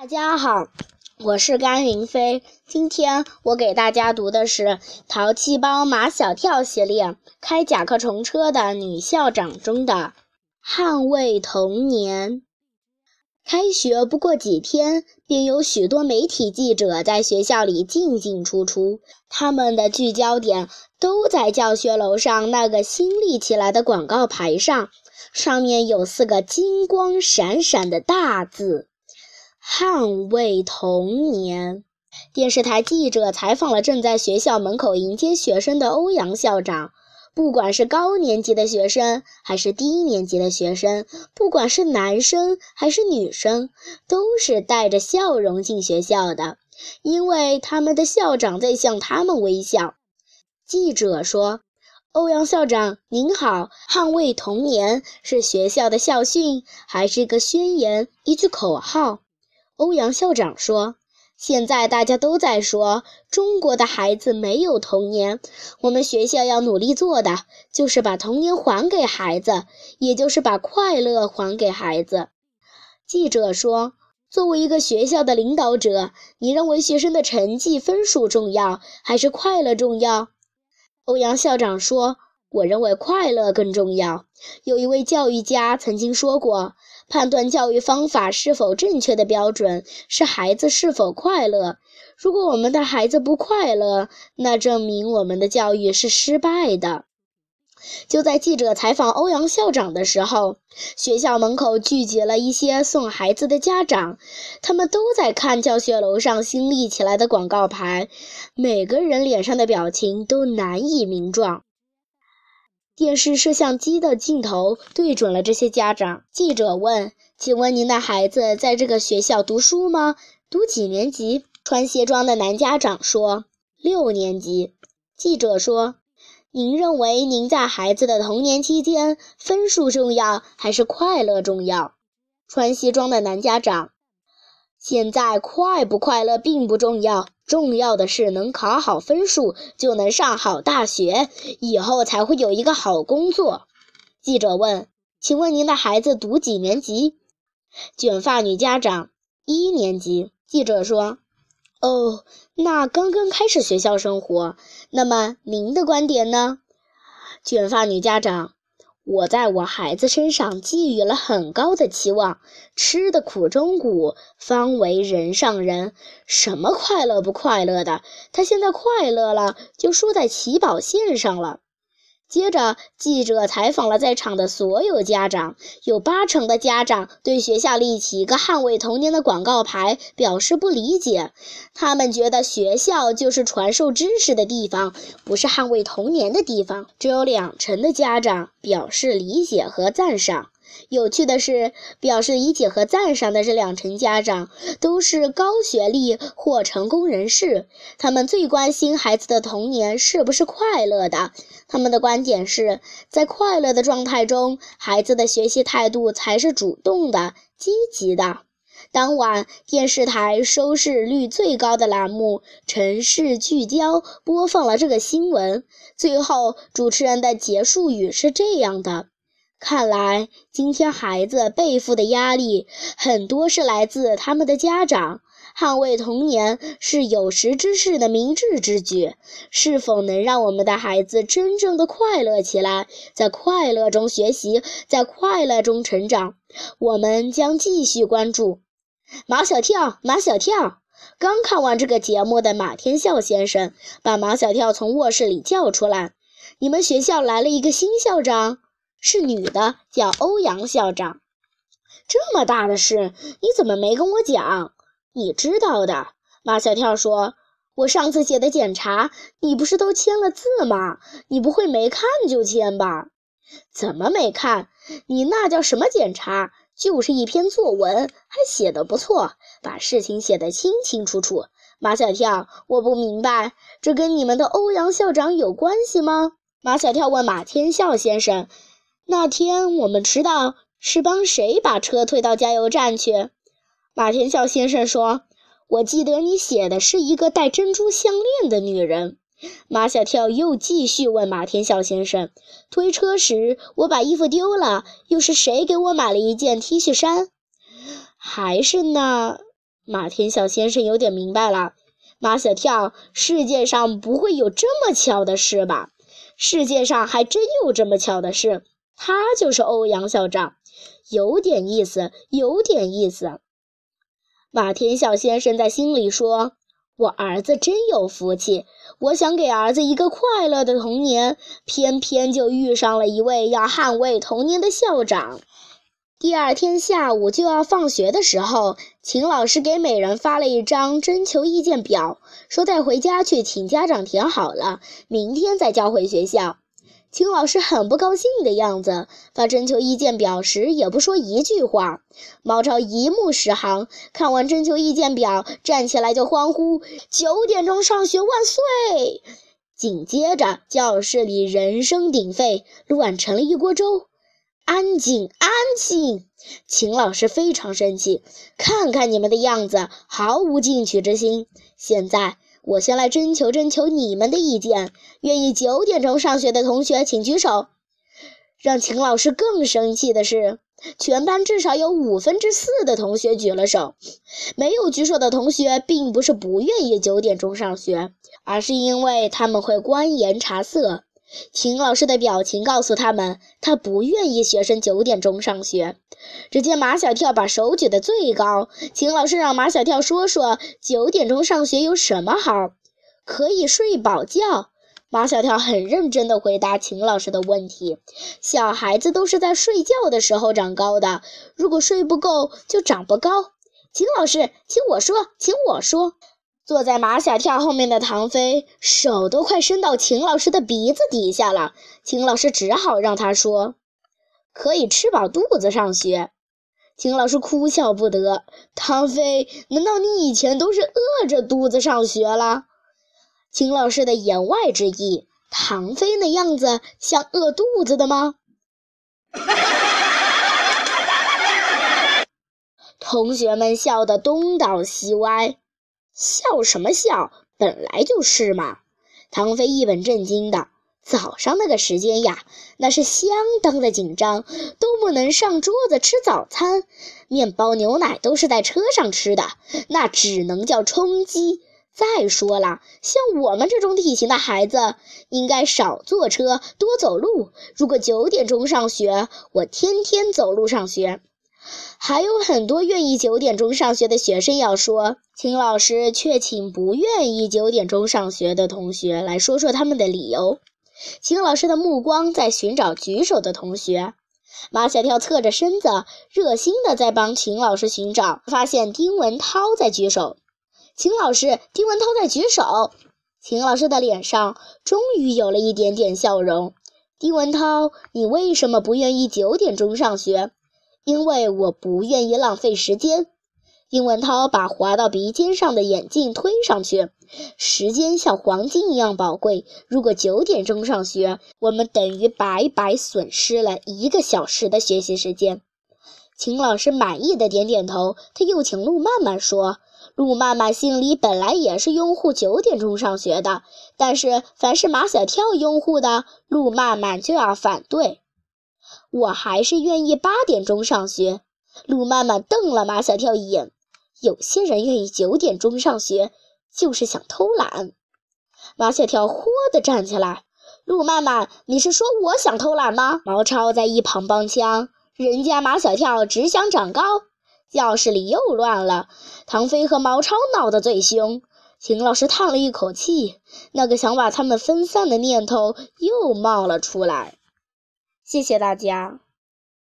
[0.00, 0.66] 大家好，
[1.22, 2.42] 我是甘云飞。
[2.66, 4.64] 今天我给大家读的是
[5.06, 7.04] 《淘气包马小跳》系列
[7.42, 10.14] 《开甲壳虫车的女校长》中的
[10.66, 12.40] “捍卫童年”。
[13.44, 24.88] 开学不过几天，便有许多媒体记者在学校里进进出出，他们的聚焦点都在教学楼上那个新立起来的广告牌上，
[25.34, 28.86] 上面有四个金光闪闪的大字。
[29.72, 31.84] 捍卫童年。
[32.34, 36.90] 电视台记者采访了正在学校门口迎接学生的欧阳校长。
[37.34, 43.70] 不管是高年级的学生，还是低年级的学生，不管是男生还是女生，
[44.08, 46.58] 都是带着笑容进学校的，
[47.02, 49.94] 因为他们的校长在向他们微笑。
[50.66, 51.60] 记者说
[52.10, 59.20] ：“欧阳校长您好，捍卫童年是学校的校训，还是一个宣言，一句口号？”
[59.80, 60.96] 欧阳校长说
[61.38, 65.40] ：“现在大家都在说中国的孩子没有童年，
[65.80, 67.38] 我们学校要努力做的
[67.72, 69.64] 就是把童年还给孩子，
[69.98, 72.28] 也就是把快乐还给孩子。”
[73.08, 73.94] 记者说
[74.28, 80.28] ：“作为一个学校的领导者，你认为学生的成绩分数重要，还是快乐重要？”
[81.06, 82.18] 欧阳校长说。
[82.50, 84.24] 我认为快乐更重要。
[84.64, 86.74] 有一位教育家曾经说过，
[87.08, 91.76] 判断教育方法是否正确的标准是孩子是否快乐。
[92.16, 97.04] 如果我们的孩子不快乐，那证明我们的教育是失败的。
[98.08, 100.56] 就在记者采访欧阳校长的时候，
[100.96, 104.18] 学校门口聚集了一些送孩子的家长，
[104.60, 108.08] 他们都在看教学楼上新立起来的广告牌，
[108.54, 111.62] 每个人脸上的表情都难以名状。
[112.96, 116.24] 电视摄像机的镜头对准了这些家长。
[116.30, 120.16] 记者问：“请问您的孩子在这个学校读书吗？
[120.50, 123.44] 读几年级？”穿西装的男家长说
[123.80, 124.74] ：“六年级。”
[125.16, 125.96] 记者说
[126.52, 131.94] ：“您认为您在孩子的童年期间，分数重要还是快乐重要？”
[132.48, 133.92] 穿西装的男家长。
[134.80, 141.28] 现在快不快乐并不重要，重要的是能考好分数，就能上好大学，
[141.60, 143.68] 以后才会有一个好工作。
[144.22, 144.88] 记者问
[145.20, 147.18] ：“请问您的孩子读几年级？”
[147.98, 149.10] 卷发女家长
[149.44, 151.18] ：“一年级。”记者说
[151.82, 152.24] ：“哦，
[152.54, 154.56] 那刚刚开始学校生活。
[154.88, 156.58] 那么您的观点呢？”
[157.44, 158.54] 卷发女家长。
[159.12, 162.38] 我在我孩子身上寄予了很高的期望，
[162.76, 165.94] 吃的苦中苦，方为人上人。
[166.26, 168.02] 什么快乐不快乐的？
[168.30, 171.58] 他现在快乐了，就输在起跑线上了。
[172.30, 181.32] 接着，记者采访了在场的所有家长，有八成的家长对学校立起一个捍卫童年的广告牌表示不理解。
[181.74, 186.86] 他们觉得学校就是传授知识的地方，不是捍卫童年的地方。
[187.00, 190.50] 只有两成的家长表示理解和赞赏。
[190.88, 194.50] 有趣的是，表示理解和赞赏的这两成家长
[194.80, 197.68] 都是高学历或成功人士。
[197.98, 201.32] 他们最关心孩子的童年是不是快乐的。
[201.68, 208.40] 他们的观点是在快乐的状态中，孩子的学习态度才是主动的、积极的。
[208.92, 215.64] 当晚，电视台收视率最高的栏目《城市聚焦》播放了这个新闻。
[215.96, 219.09] 最后，主持人的结束语是这样的。
[219.60, 222.66] 看来，今天孩子背负的压力
[222.96, 225.20] 很多是来自他们的家长。
[225.54, 229.14] 捍卫童年是有识之士的明智之举。
[229.50, 236.36] 是否能让我们的孩子真正的快乐起来，在快乐中学习，在快乐中成长？
[236.78, 238.60] 我们将继续关注。
[239.26, 240.78] 马小跳，马小跳！
[241.18, 246.12] 刚看完这个节目的马天笑先生把马小跳从卧室里叫出来
[246.58, 248.58] ：“你们学校来了一个新校长。”
[249.00, 251.20] 是女的，叫欧阳校长。
[252.06, 254.72] 这么大的事，你怎么没跟我讲？
[255.12, 256.08] 你知道的。
[256.42, 257.34] 马小跳说
[257.74, 259.10] ：“我上次写的检查，
[259.40, 260.98] 你不是都签了字吗？
[261.28, 263.08] 你不会没看就签吧？
[263.72, 264.68] 怎么没看？
[265.06, 266.52] 你那叫什么检查？
[266.76, 269.32] 就是一篇作文，还写得不错，
[269.62, 271.44] 把事情写得清清楚楚。
[271.78, 276.32] 马小跳，我不明白，这跟你们的欧阳校长有关系吗？”
[276.62, 278.46] 马小跳问马天笑先生。
[279.10, 283.28] 那天我们迟到，是帮谁把车推到加油站去？
[283.92, 285.22] 马天笑先生说
[285.66, 289.18] ：“我记得你写的是一个戴珍珠项链的女人。”
[289.66, 292.30] 马小跳又继续问马天笑先生
[292.70, 297.26] ：“推车时我把衣服丢了，又是谁给我买了一件 T 恤衫？”
[298.16, 299.40] 还是那……
[299.84, 301.72] 马天笑先生有点明白了。
[302.20, 305.90] 马小跳，世界上不会有这么巧的事吧？
[306.36, 308.62] 世界上还真有这么巧的事，
[309.02, 310.56] 他就是欧阳校长，
[311.08, 313.40] 有点意思，有点意思。
[314.50, 316.52] 马天笑先生在心里说
[316.98, 318.66] ：“我儿子真有福气，
[318.98, 325.40] 我想给儿子一个快乐的童年，偏偏就遇上了一位要捍卫童年的校长。”
[326.20, 332.20] 第二天下午就要放学的时候，秦老师给每人发了一张征求意见表，
[332.50, 336.58] 说带回家去请家长填好了，明天再交回学校。
[337.12, 342.02] 秦老师很不高兴的样子，发征求意见表时也不说一句话。
[342.42, 349.22] 毛超一目十行，看完征求意见表，站起来就欢呼：“九点钟上学万岁！”
[349.76, 354.06] 紧接着，教室里人声鼎沸，乱成了一锅粥。
[354.64, 356.26] 安静，安静！
[356.68, 358.22] 秦老师非常生气，
[358.56, 361.48] 看看你们的样子，毫无进取之心。
[361.76, 364.92] 现在，我先来征求征求你们的意见。
[365.20, 367.66] 愿意九点钟上学的同学，请举手。
[368.58, 370.58] 让秦老师更生气的是，
[370.98, 373.94] 全班至少有五分之四的同学举了手。
[374.56, 378.12] 没有举手的同学，并不是不愿意九点钟上学，
[378.44, 381.04] 而是因为他们会观颜察色。
[381.52, 385.96] 秦老师的表情告诉他们，他不愿意学生九点钟上学。
[386.50, 388.68] 只见马小跳把手举得最高。
[388.92, 392.72] 秦老师让马小跳说说九点钟上学有什么好，
[393.24, 394.70] 可以睡饱觉。
[395.08, 397.98] 马小跳很认真地回答秦老师的问题：
[398.40, 401.22] 小孩子都是在睡觉的时候长高的，
[401.56, 403.30] 如果睡不够就长不高。
[403.92, 406.12] 秦老师，请我说，请我说。
[406.70, 411.74] 坐在马小跳后面的唐飞，手都快伸到秦老师的鼻子底下了。
[412.04, 413.74] 秦老师只好让他说
[414.54, 416.30] ：“可以吃饱肚子上学。”
[416.96, 418.44] 秦老师哭笑不得
[418.76, 422.66] ：“唐飞，难道你以前都是饿着肚子上学了？”
[423.50, 428.36] 秦老师的言外之意：唐飞那样子像饿肚子的吗？
[433.00, 435.56] 同学们笑得东倒西歪。
[436.20, 437.32] 笑什么笑？
[437.56, 438.80] 本来就是嘛！
[439.30, 440.68] 唐飞一本正经的。
[441.02, 442.44] 早上那个时间呀，
[442.76, 443.30] 那是相
[443.62, 444.44] 当的紧张，
[444.78, 446.84] 都不能上桌子吃早餐，
[447.26, 449.44] 面包、牛奶都是在车上吃的，
[449.88, 451.62] 那只能叫充饥。
[451.94, 454.96] 再说了，像我们这种体型的孩子，
[455.30, 457.48] 应该少坐车，多走路。
[457.74, 461.22] 如果九点钟上学，我天天走路上学。
[462.02, 470.60] 还有很多愿意九点钟上学的学生要说，秦老师却请不愿意九点钟上学的同学来说说他们的理由。
[471.20, 474.14] 秦老师的目光在寻找举手的同学。
[474.70, 480.38] 马小跳侧着身子，热心的在帮秦老师寻找，发现丁文涛在举手。
[480.96, 482.92] 秦老师，丁文涛在举手。
[483.42, 486.72] 秦老师的脸上终于有了一点点笑容。
[487.18, 490.50] 丁文涛，你为什么不愿意九点钟上学？
[491.10, 493.26] 因为我不愿意浪费时间。
[493.88, 497.08] 丁文涛把滑到鼻尖上的眼镜推上去。
[497.56, 499.64] 时间像黄金一样宝贵。
[499.88, 505.62] 如果九点钟上学，我们等于白白损失了一个小时的学习时间。
[506.38, 508.14] 秦老师满意的点点头。
[508.32, 509.78] 他又请陆曼曼说
[510.14, 513.62] ：“陆曼曼心里本来也是拥护九点钟上学的，
[513.96, 518.20] 但是凡是马小跳拥护的，陆曼曼就要反对。”
[519.10, 521.40] 我还是愿意八点钟上学。
[521.86, 523.72] 陆曼曼瞪了马小跳一眼。
[524.20, 526.30] 有些人愿意九点钟上学，
[526.74, 527.92] 就是想偷懒。
[528.76, 530.44] 马小跳豁地站起来。
[530.84, 533.20] 陆曼曼，你是说我想偷懒吗？
[533.24, 534.88] 毛超在一旁帮腔。
[535.16, 537.02] 人家马小跳只想长高。
[537.70, 539.08] 教室里又乱了。
[539.46, 541.42] 唐飞和毛超闹得最凶。
[541.78, 543.36] 秦老师叹了一口气，
[543.72, 547.38] 那个想把他们分散的念头又冒了出来。
[548.30, 549.18] 谢谢大家。